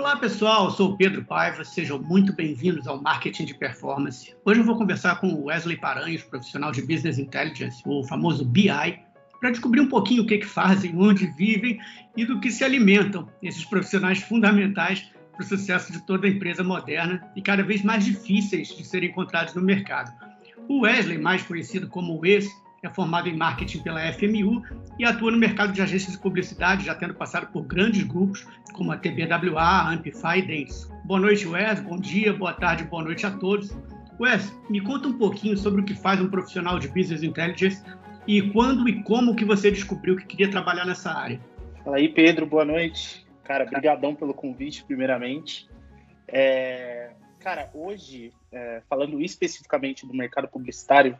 [0.00, 4.34] Olá pessoal, eu sou o Pedro Paiva, sejam muito bem-vindos ao Marketing de Performance.
[4.46, 8.98] Hoje eu vou conversar com o Wesley Paranhos, profissional de Business Intelligence, o famoso BI,
[9.38, 11.78] para descobrir um pouquinho o que, que fazem, onde vivem
[12.16, 17.22] e do que se alimentam esses profissionais fundamentais para o sucesso de toda empresa moderna
[17.36, 20.10] e cada vez mais difíceis de serem encontrados no mercado.
[20.66, 22.48] O Wesley, mais conhecido como o ES,
[22.82, 24.62] é formado em marketing pela FMU
[24.98, 28.92] e atua no mercado de agências de publicidade, já tendo passado por grandes grupos como
[28.92, 30.88] a TBWA, Amplify e Dance.
[31.04, 31.80] Boa noite, Wes.
[31.80, 33.76] Bom dia, boa tarde, boa noite a todos.
[34.18, 37.82] Wes, me conta um pouquinho sobre o que faz um profissional de Business Intelligence
[38.26, 41.40] e quando e como que você descobriu que queria trabalhar nessa área.
[41.84, 42.46] Fala aí, Pedro.
[42.46, 43.26] Boa noite.
[43.44, 45.68] Cara, brigadão pelo convite, primeiramente.
[46.28, 47.10] É...
[47.40, 51.18] Cara, hoje, é, falando especificamente do mercado publicitário,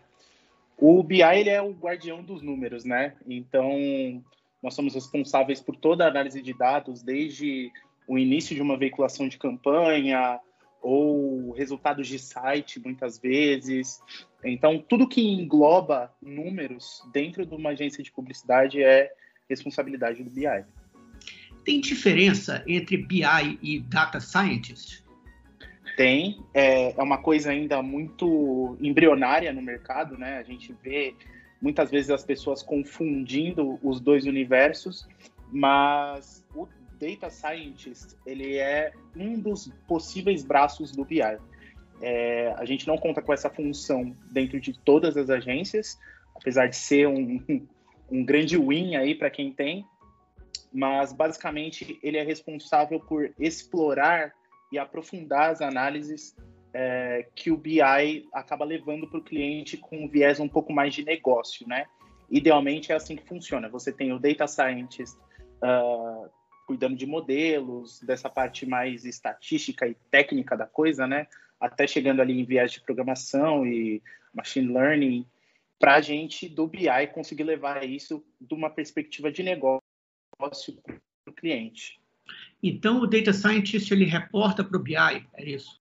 [0.80, 3.14] o BI ele é o guardião dos números, né?
[3.26, 4.24] Então,
[4.62, 7.70] nós somos responsáveis por toda a análise de dados, desde
[8.08, 10.40] o início de uma veiculação de campanha
[10.82, 14.00] ou resultados de site, muitas vezes.
[14.42, 19.12] Então, tudo que engloba números dentro de uma agência de publicidade é
[19.48, 20.64] responsabilidade do BI.
[21.64, 25.04] Tem diferença entre BI e Data Scientist?
[25.96, 30.38] Tem, é, é uma coisa ainda muito embrionária no mercado, né?
[30.38, 31.14] A gente vê
[31.60, 35.06] muitas vezes as pessoas confundindo os dois universos,
[35.52, 36.66] mas o
[36.98, 41.20] data scientist ele é um dos possíveis braços do BI.
[42.02, 45.98] É, a gente não conta com essa função dentro de todas as agências,
[46.34, 47.40] apesar de ser um,
[48.10, 49.84] um grande win aí para quem tem,
[50.72, 54.32] mas basicamente ele é responsável por explorar
[54.70, 56.36] e aprofundar as análises
[56.72, 60.94] é, que o BI acaba levando para o cliente com um viés um pouco mais
[60.94, 61.86] de negócio, né?
[62.30, 63.68] Idealmente é assim que funciona.
[63.68, 66.30] Você tem o data scientist uh,
[66.66, 71.26] cuidando de modelos, dessa parte mais estatística e técnica da coisa, né?
[71.58, 74.00] Até chegando ali em viés de programação e
[74.32, 75.26] machine learning,
[75.78, 79.82] para a gente do BI conseguir levar isso de uma perspectiva de negócio
[80.38, 80.50] para
[81.28, 81.99] o cliente.
[82.62, 85.78] Então, o Data Scientist ele reporta para o BI, é isso?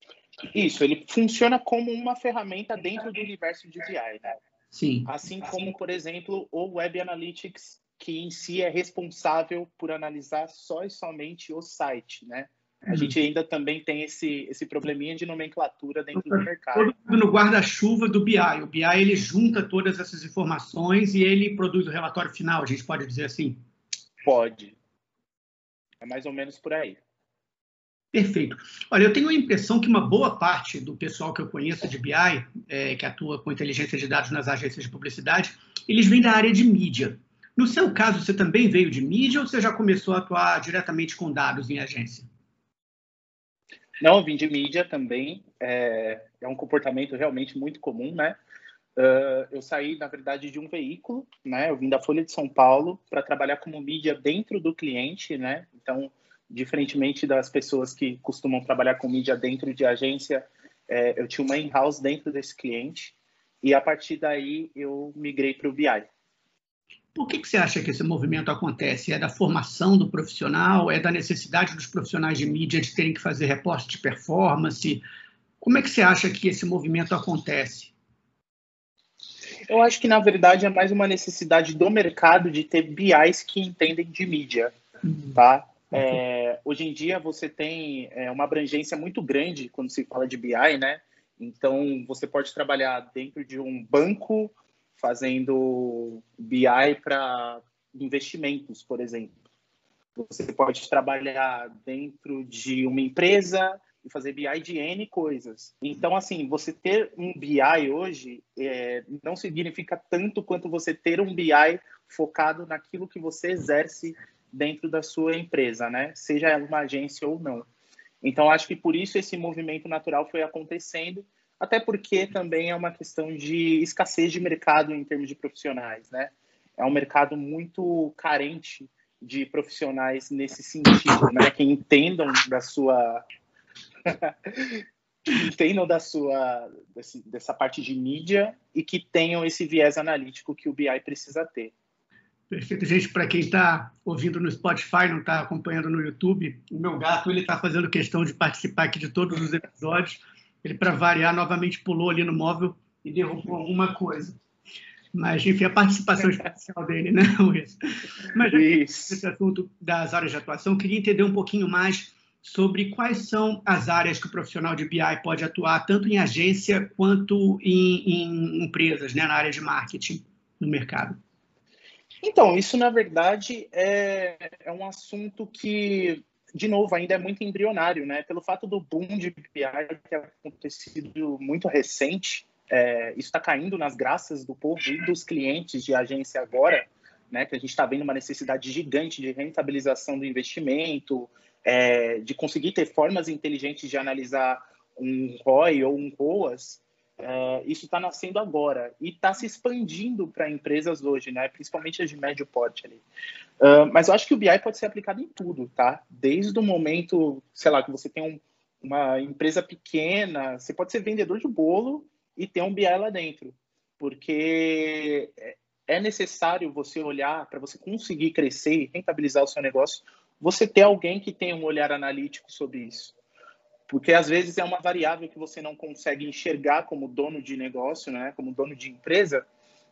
[0.55, 4.35] Isso, ele funciona como uma ferramenta dentro do universo de BI, né?
[4.69, 5.03] Sim.
[5.07, 10.83] Assim como, por exemplo, o Web Analytics, que em si é responsável por analisar só
[10.83, 12.45] e somente o site, né?
[12.85, 12.95] A uhum.
[12.95, 16.93] gente ainda também tem esse, esse probleminha de nomenclatura dentro do mercado.
[17.07, 18.39] Todo no guarda-chuva do BI.
[18.63, 22.85] O BI ele junta todas essas informações e ele produz o relatório final, a gente
[22.85, 23.57] pode dizer assim?
[24.23, 24.77] Pode,
[26.01, 26.97] é mais ou menos por aí.
[28.11, 28.57] Perfeito.
[28.89, 31.99] Olha, eu tenho a impressão que uma boa parte do pessoal que eu conheço de
[31.99, 32.11] BI,
[32.67, 35.55] é, que atua com inteligência de dados nas agências de publicidade,
[35.87, 37.19] eles vêm da área de mídia.
[37.55, 41.15] No seu caso, você também veio de mídia ou você já começou a atuar diretamente
[41.15, 42.23] com dados em agência?
[44.01, 45.43] Não, eu vim de mídia também.
[45.59, 48.35] É, é um comportamento realmente muito comum, né?
[48.97, 51.69] Uh, eu saí, na verdade, de um veículo, né?
[51.69, 55.67] Eu vim da Folha de São Paulo para trabalhar como mídia dentro do cliente, né?
[55.73, 56.11] Então,
[56.49, 60.45] diferentemente das pessoas que costumam trabalhar com mídia dentro de agência,
[60.87, 63.15] é, eu tinha uma in-house dentro desse cliente
[63.61, 65.85] e a partir daí eu migrei para o BI.
[67.13, 69.11] Por que, que você acha que esse movimento acontece?
[69.11, 70.89] É da formação do profissional?
[70.89, 75.01] É da necessidade dos profissionais de mídia de terem que fazer reporte de performance?
[75.59, 77.91] Como é que você acha que esse movimento acontece?
[79.69, 83.61] Eu acho que, na verdade, é mais uma necessidade do mercado de ter BIs que
[83.61, 85.31] entendem de mídia, uhum.
[85.33, 85.69] tá?
[85.91, 90.37] É, hoje em dia, você tem é, uma abrangência muito grande quando se fala de
[90.37, 90.99] BI, né?
[91.39, 94.51] Então, você pode trabalhar dentro de um banco
[94.97, 97.61] fazendo BI para
[97.93, 99.37] investimentos, por exemplo.
[100.15, 105.75] Você pode trabalhar dentro de uma empresa e fazer BI de N coisas.
[105.81, 111.33] Então, assim, você ter um BI hoje é, não significa tanto quanto você ter um
[111.33, 114.15] BI focado naquilo que você exerce
[114.51, 116.11] dentro da sua empresa, né?
[116.15, 117.65] Seja uma agência ou não.
[118.21, 121.25] Então, acho que por isso esse movimento natural foi acontecendo,
[121.59, 126.29] até porque também é uma questão de escassez de mercado em termos de profissionais, né?
[126.77, 128.89] É um mercado muito carente
[129.21, 131.51] de profissionais nesse sentido, né?
[131.51, 133.23] Que entendam da sua
[135.27, 140.69] entendam da sua desse, dessa parte de mídia e que tenham esse viés analítico que
[140.69, 141.73] o BI precisa ter.
[142.49, 143.09] Perfeito, gente.
[143.09, 147.41] Para quem está ouvindo no Spotify, não está acompanhando no YouTube, o meu gato ele
[147.41, 150.19] está fazendo questão de participar aqui de todos os episódios.
[150.63, 152.75] Ele, para variar, novamente pulou ali no móvel
[153.05, 154.35] e derrubou alguma coisa.
[155.13, 157.77] Mas, enfim, a participação especial dele, né, Luiz?
[158.35, 163.61] Mas, esse assunto das áreas de atuação, queria entender um pouquinho mais sobre quais são
[163.65, 168.63] as áreas que o profissional de BI pode atuar, tanto em agência quanto em, em
[168.63, 170.23] empresas, né, na área de marketing
[170.59, 171.17] no mercado.
[172.23, 178.05] Então, isso na verdade é, é um assunto que, de novo, ainda é muito embrionário,
[178.05, 178.23] né?
[178.23, 179.63] Pelo fato do boom de BI
[180.09, 185.83] ter acontecido muito recente, é, isso está caindo nas graças do povo e dos clientes
[185.83, 186.85] de agência agora,
[187.31, 187.45] né?
[187.45, 191.29] Que a gente está vendo uma necessidade gigante de rentabilização do investimento,
[191.63, 194.63] é, de conseguir ter formas inteligentes de analisar
[194.97, 196.81] um ROI ou um ROAS,
[197.21, 201.49] é, isso está nascendo agora e está se expandindo para empresas hoje, né?
[201.49, 203.01] principalmente as de médio porte ali.
[203.59, 206.01] Uh, mas eu acho que o BI pode ser aplicado em tudo, tá?
[206.09, 208.39] Desde o momento, sei lá, que você tem um,
[208.81, 213.53] uma empresa pequena, você pode ser vendedor de bolo e ter um BI lá dentro,
[213.97, 215.29] porque
[215.89, 220.03] é necessário você olhar para você conseguir crescer e rentabilizar o seu negócio
[220.39, 223.17] você ter alguém que tenha um olhar analítico sobre isso.
[223.87, 228.11] Porque às vezes é uma variável que você não consegue enxergar como dono de negócio,
[228.11, 229.45] né, como dono de empresa,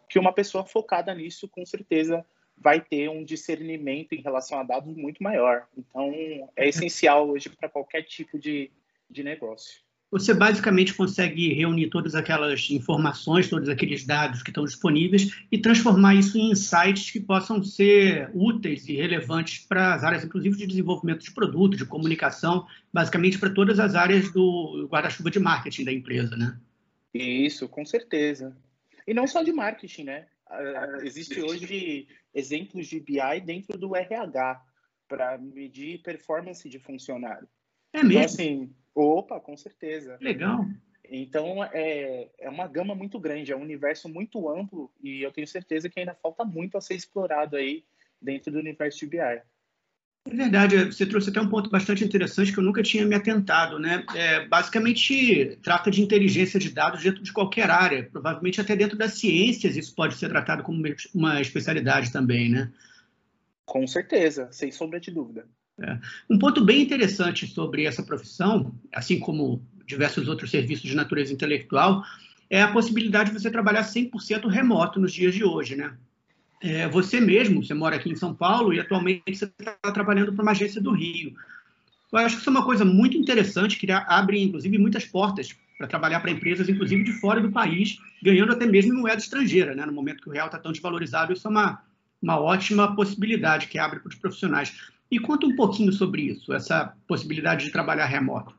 [0.07, 2.23] que uma pessoa focada nisso com certeza
[2.55, 5.67] vai ter um discernimento em relação a dados muito maior.
[5.75, 6.13] Então,
[6.55, 8.71] é essencial hoje para qualquer tipo de,
[9.09, 15.45] de negócio você basicamente consegue reunir todas aquelas informações, todos aqueles dados que estão disponíveis
[15.51, 20.57] e transformar isso em insights que possam ser úteis e relevantes para as áreas, inclusive,
[20.57, 25.83] de desenvolvimento de produto, de comunicação, basicamente para todas as áreas do guarda-chuva de marketing
[25.83, 26.57] da empresa, né?
[27.13, 28.55] Isso, com certeza.
[29.05, 30.27] E não só de marketing, né?
[30.49, 34.61] Uh, existe hoje exemplos de BI dentro do RH
[35.07, 37.47] para medir performance de funcionário.
[37.91, 38.11] É mesmo?
[38.11, 40.17] Então, assim, Opa, com certeza.
[40.19, 40.65] Legal.
[41.07, 45.47] Então, é, é uma gama muito grande, é um universo muito amplo e eu tenho
[45.47, 47.85] certeza que ainda falta muito a ser explorado aí
[48.19, 49.19] dentro do universo de BI.
[49.19, 49.43] É
[50.25, 54.03] verdade, você trouxe até um ponto bastante interessante que eu nunca tinha me atentado, né?
[54.15, 59.13] É, basicamente, trata de inteligência de dados dentro de qualquer área, provavelmente até dentro das
[59.13, 60.83] ciências isso pode ser tratado como
[61.13, 62.73] uma especialidade também, né?
[63.63, 65.47] Com certeza, sem sombra de dúvida.
[65.79, 65.99] É.
[66.29, 72.03] Um ponto bem interessante sobre essa profissão, assim como diversos outros serviços de natureza intelectual,
[72.49, 75.95] é a possibilidade de você trabalhar 100% remoto nos dias de hoje, né?
[76.61, 80.41] É, você mesmo, você mora aqui em São Paulo e atualmente você está trabalhando para
[80.41, 81.33] uma agência do Rio.
[82.11, 85.87] Eu acho que isso é uma coisa muito interessante, que abre, inclusive, muitas portas para
[85.87, 89.85] trabalhar para empresas, inclusive de fora do país, ganhando até mesmo em moeda estrangeira, né?
[89.85, 91.83] No momento que o real está tão desvalorizado, isso é uma,
[92.19, 94.73] uma ótima possibilidade que abre para os profissionais.
[95.09, 98.55] E conta um pouquinho sobre isso, essa possibilidade de trabalhar remoto.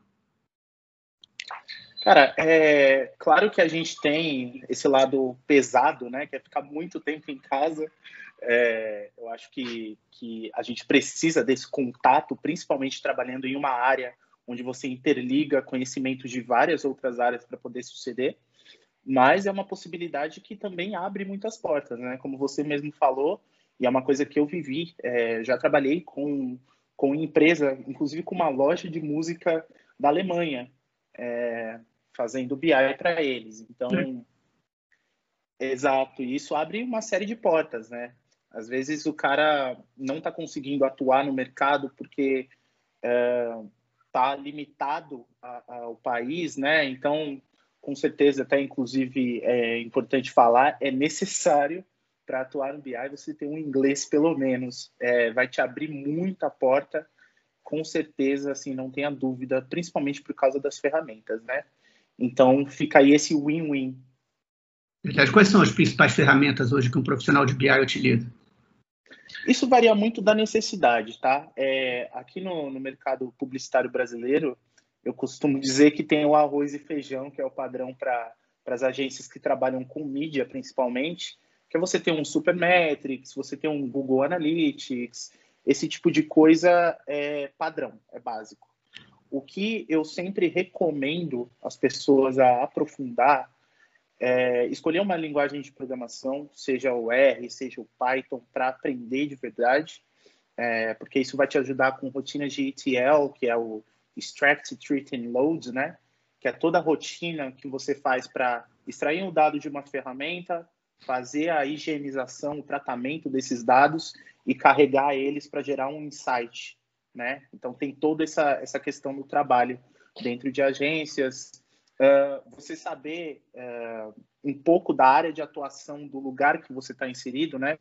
[2.01, 6.25] Cara, é claro que a gente tem esse lado pesado, né?
[6.25, 7.85] Que é ficar muito tempo em casa.
[8.41, 14.13] É, eu acho que, que a gente precisa desse contato, principalmente trabalhando em uma área
[14.47, 18.37] onde você interliga conhecimentos de várias outras áreas para poder suceder.
[19.05, 22.17] Mas é uma possibilidade que também abre muitas portas, né?
[22.17, 23.41] Como você mesmo falou,
[23.79, 24.93] e é uma coisa que eu vivi.
[25.01, 26.59] É, já trabalhei com,
[26.95, 29.65] com empresa, inclusive com uma loja de música
[29.99, 30.69] da Alemanha,
[31.17, 31.79] é,
[32.15, 33.61] fazendo BI para eles.
[33.69, 34.25] Então, Sim.
[35.59, 38.13] exato, e isso abre uma série de portas, né?
[38.51, 42.49] Às vezes o cara não está conseguindo atuar no mercado porque
[43.01, 45.25] está é, limitado
[45.67, 46.83] ao país, né?
[46.85, 47.41] Então,
[47.79, 51.85] com certeza, até inclusive é importante falar, é necessário
[52.29, 54.91] para atuar no BI você ter um inglês pelo menos.
[55.01, 57.07] É, vai te abrir muita porta,
[57.63, 61.63] com certeza, assim, não tenha dúvida, principalmente por causa das ferramentas, né?
[62.19, 63.99] Então fica aí esse win-win.
[65.33, 68.31] Quais são as principais ferramentas hoje que um profissional de BI utiliza?
[69.47, 71.51] Isso varia muito da necessidade, tá?
[71.57, 74.55] É, aqui no, no mercado publicitário brasileiro,
[75.03, 78.31] eu costumo dizer que tem o arroz e feijão, que é o padrão para
[78.67, 83.67] as agências que trabalham com mídia, principalmente, que é você ter um Supermetrics, você ter
[83.67, 85.31] um Google Analytics,
[85.65, 88.67] esse tipo de coisa é padrão, é básico.
[89.29, 93.51] O que eu sempre recomendo as pessoas a aprofundar
[94.19, 99.35] é escolher uma linguagem de programação, seja o R, seja o Python, para aprender de
[99.35, 100.03] verdade,
[100.57, 103.83] é, porque isso vai te ajudar com rotinas de ETL, que é o
[104.17, 105.97] Extract, Treat and Load, né?
[106.39, 110.67] Que é toda a rotina que você faz para extrair um dado de uma ferramenta,
[111.05, 114.13] fazer a higienização, o tratamento desses dados
[114.45, 116.77] e carregar eles para gerar um insight,
[117.13, 117.43] né?
[117.53, 119.79] Então tem toda essa, essa questão do trabalho
[120.21, 121.51] dentro de agências,
[121.99, 124.13] uh, você saber uh,
[124.43, 127.77] um pouco da área de atuação do lugar que você está inserido, né?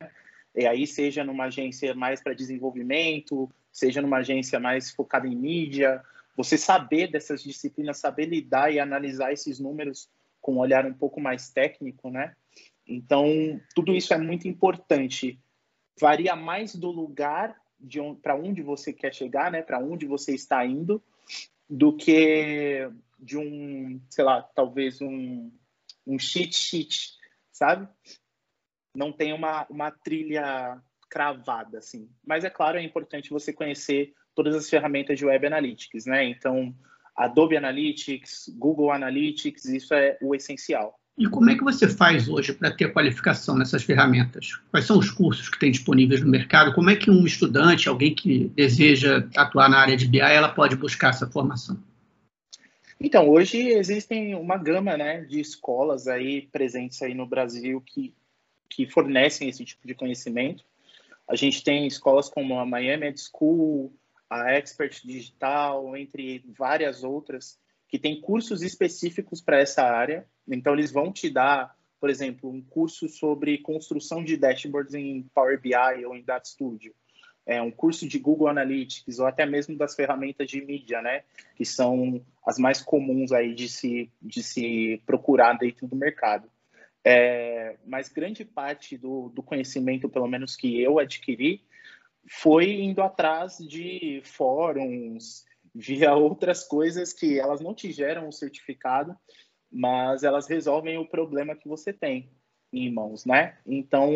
[0.54, 6.02] E aí, seja numa agência mais para desenvolvimento, seja numa agência mais focada em mídia,
[6.36, 10.08] você saber dessas disciplinas, saber lidar e analisar esses números
[10.40, 12.34] com um olhar um pouco mais técnico, né?
[12.88, 15.38] Então, tudo isso é muito importante.
[16.00, 17.54] Varia mais do lugar
[18.22, 19.62] para onde você quer chegar, né?
[19.62, 21.02] Para onde você está indo,
[21.68, 25.52] do que de um, sei lá, talvez um,
[26.06, 27.12] um cheat sheet,
[27.52, 27.88] sabe?
[28.94, 32.08] Não tem uma, uma trilha cravada, assim.
[32.26, 36.24] Mas é claro, é importante você conhecer todas as ferramentas de Web Analytics, né?
[36.24, 36.74] Então,
[37.14, 40.98] Adobe Analytics, Google Analytics, isso é o essencial.
[41.18, 44.52] E como é que você faz hoje para ter qualificação nessas ferramentas?
[44.70, 46.72] Quais são os cursos que tem disponíveis no mercado?
[46.72, 50.76] Como é que um estudante, alguém que deseja atuar na área de BI, ela pode
[50.76, 51.76] buscar essa formação?
[53.00, 58.14] Então, hoje existem uma gama né, de escolas aí presentes aí no Brasil que,
[58.70, 60.62] que fornecem esse tipo de conhecimento.
[61.26, 63.92] A gente tem escolas como a Miami Ed School,
[64.30, 70.26] a Expert Digital, entre várias outras, que tem cursos específicos para essa área.
[70.46, 75.60] Então, eles vão te dar, por exemplo, um curso sobre construção de dashboards em Power
[75.60, 76.94] BI ou em Data Studio.
[77.46, 81.22] É, um curso de Google Analytics ou até mesmo das ferramentas de mídia, né?
[81.56, 86.46] Que são as mais comuns aí de se, de se procurar dentro do mercado.
[87.02, 91.62] É, mas grande parte do, do conhecimento, pelo menos que eu adquiri,
[92.30, 99.16] foi indo atrás de fóruns, via outras coisas que elas não te geram o certificado,
[99.70, 102.30] mas elas resolvem o problema que você tem
[102.72, 103.58] em mãos, né?
[103.66, 104.10] Então,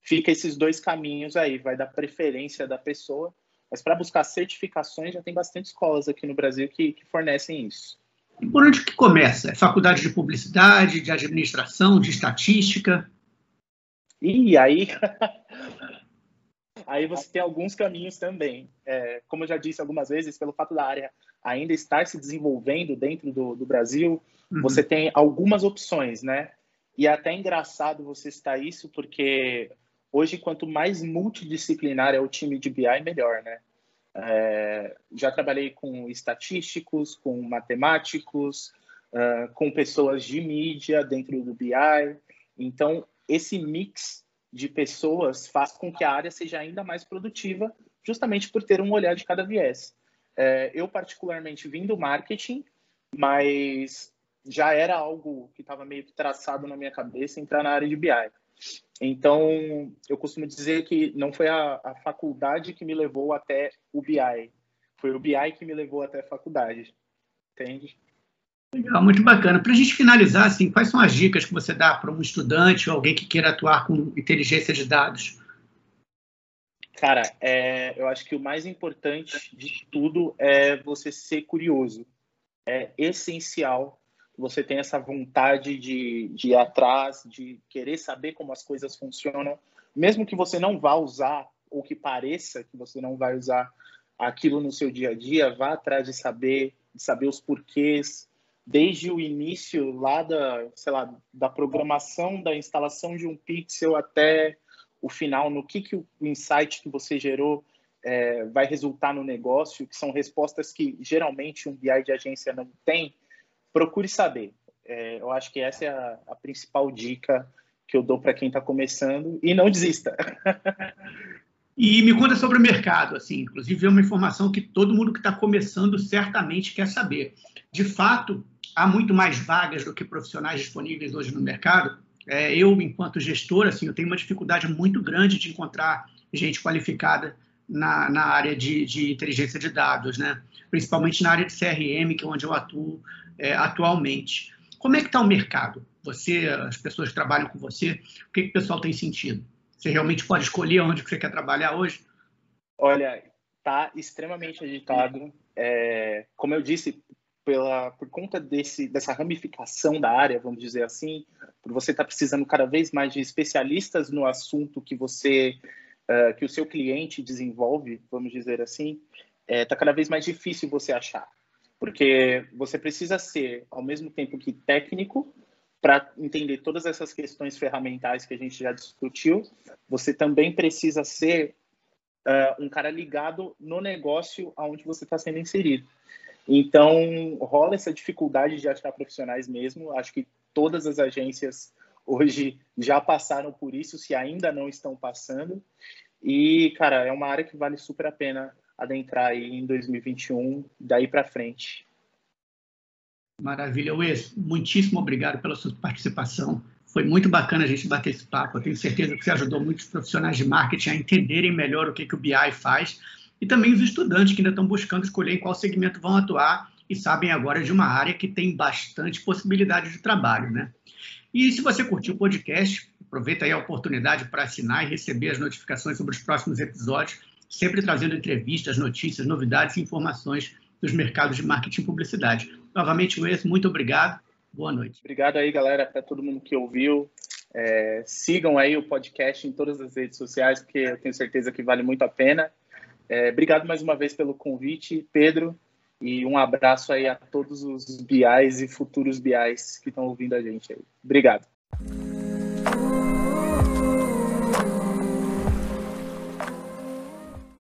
[0.00, 3.34] fica esses dois caminhos aí, vai da preferência da pessoa,
[3.70, 7.98] mas para buscar certificações já tem bastante escolas aqui no Brasil que, que fornecem isso.
[8.40, 9.50] E por onde que começa?
[9.50, 13.10] É faculdade de publicidade, de administração, de estatística?
[14.20, 14.88] E aí
[16.86, 18.70] Aí você tem alguns caminhos também.
[18.86, 21.10] É, como eu já disse algumas vezes, pelo fato da área
[21.42, 24.62] ainda estar se desenvolvendo dentro do, do Brasil, uhum.
[24.62, 26.52] você tem algumas opções, né?
[26.96, 29.70] E é até engraçado você citar isso, porque
[30.10, 33.58] hoje, quanto mais multidisciplinar é o time de BI, melhor, né?
[34.16, 38.72] É, já trabalhei com estatísticos, com matemáticos,
[39.12, 41.72] uh, com pessoas de mídia dentro do BI.
[42.56, 44.23] Então, esse mix
[44.54, 48.92] de pessoas faz com que a área seja ainda mais produtiva, justamente por ter um
[48.92, 49.96] olhar de cada viés.
[50.36, 52.64] É, eu, particularmente, vim do marketing,
[53.16, 54.14] mas
[54.46, 57.96] já era algo que estava meio que traçado na minha cabeça entrar na área de
[57.96, 58.10] BI.
[59.00, 64.00] Então, eu costumo dizer que não foi a, a faculdade que me levou até o
[64.00, 64.52] BI,
[64.98, 66.94] foi o BI que me levou até a faculdade.
[67.52, 67.98] Entende?
[68.74, 69.62] Legal, muito bacana.
[69.62, 72.90] Para a gente finalizar, assim, quais são as dicas que você dá para um estudante
[72.90, 75.38] ou alguém que queira atuar com inteligência de dados?
[76.96, 82.04] Cara, é, eu acho que o mais importante de tudo é você ser curioso.
[82.66, 84.00] É essencial
[84.34, 88.96] que você tenha essa vontade de, de ir atrás, de querer saber como as coisas
[88.96, 89.56] funcionam,
[89.94, 93.72] mesmo que você não vá usar ou que pareça que você não vai usar
[94.18, 98.28] aquilo no seu dia a dia, vá atrás de saber, de saber os porquês,
[98.66, 104.56] desde o início lá da, sei lá, da programação da instalação de um pixel até
[105.02, 107.64] o final, no que, que o insight que você gerou
[108.02, 112.70] é, vai resultar no negócio, que são respostas que geralmente um BI de agência não
[112.84, 113.14] tem,
[113.72, 114.54] procure saber.
[114.86, 117.46] É, eu acho que essa é a, a principal dica
[117.86, 120.16] que eu dou para quem está começando e não desista.
[121.76, 125.18] E me conta sobre o mercado, assim, inclusive é uma informação que todo mundo que
[125.18, 127.34] está começando certamente quer saber.
[127.72, 131.98] De fato, há muito mais vagas do que profissionais disponíveis hoje no mercado.
[132.26, 137.36] É, eu, enquanto gestor, assim, eu tenho uma dificuldade muito grande de encontrar gente qualificada
[137.68, 140.42] na, na área de, de inteligência de dados, né?
[140.70, 143.02] principalmente na área de CRM, que é onde eu atuo
[143.38, 144.52] é, atualmente.
[144.78, 145.86] Como é que está o mercado?
[146.02, 147.92] Você, as pessoas que trabalham com você,
[148.28, 149.44] o que, que o pessoal tem sentido?
[149.76, 152.04] Você realmente pode escolher onde você quer trabalhar hoje?
[152.76, 153.22] Olha,
[153.58, 155.32] está extremamente agitado.
[155.56, 157.02] É, como eu disse,
[157.44, 161.24] pela, por conta desse, dessa ramificação da área, vamos dizer assim,
[161.62, 165.56] por você estar tá precisando cada vez mais de especialistas no assunto que você,
[166.10, 169.00] uh, que o seu cliente desenvolve, vamos dizer assim,
[169.46, 171.28] está é, tá cada vez mais difícil você achar,
[171.78, 175.34] porque você precisa ser, ao mesmo tempo que técnico,
[175.82, 179.42] para entender todas essas questões ferramentais que a gente já discutiu,
[179.86, 181.54] você também precisa ser
[182.26, 185.86] uh, um cara ligado no negócio aonde você está sendo inserido.
[186.46, 189.96] Então, rola essa dificuldade de achar profissionais mesmo.
[189.96, 191.72] Acho que todas as agências
[192.06, 195.62] hoje já passaram por isso, se ainda não estão passando.
[196.22, 201.06] E, cara, é uma área que vale super a pena adentrar aí em 2021, daí
[201.06, 201.86] para frente.
[203.40, 204.34] Maravilha, Wes.
[204.36, 206.62] Muitíssimo obrigado pela sua participação.
[206.86, 208.58] Foi muito bacana a gente bater esse papo.
[208.58, 212.06] Eu tenho certeza que você ajudou muitos profissionais de marketing a entenderem melhor o que,
[212.06, 213.00] que o BI faz
[213.40, 216.94] e também os estudantes que ainda estão buscando escolher em qual segmento vão atuar e
[216.94, 220.72] sabem agora de uma área que tem bastante possibilidade de trabalho, né?
[221.32, 225.38] E se você curtiu o podcast, aproveita aí a oportunidade para assinar e receber as
[225.38, 231.44] notificações sobre os próximos episódios, sempre trazendo entrevistas, notícias, novidades e informações dos mercados de
[231.44, 232.58] marketing e publicidade.
[232.74, 234.20] Novamente, Wes, muito obrigado.
[234.52, 235.00] Boa noite.
[235.00, 237.10] Obrigado aí, galera, para todo mundo que ouviu.
[237.52, 241.62] É, sigam aí o podcast em todas as redes sociais, porque eu tenho certeza que
[241.62, 242.50] vale muito a pena.
[243.08, 245.58] É, obrigado mais uma vez pelo convite, Pedro,
[246.00, 250.42] e um abraço aí a todos os BIs e futuros BIs que estão ouvindo a
[250.42, 250.82] gente aí.
[251.02, 251.46] Obrigado.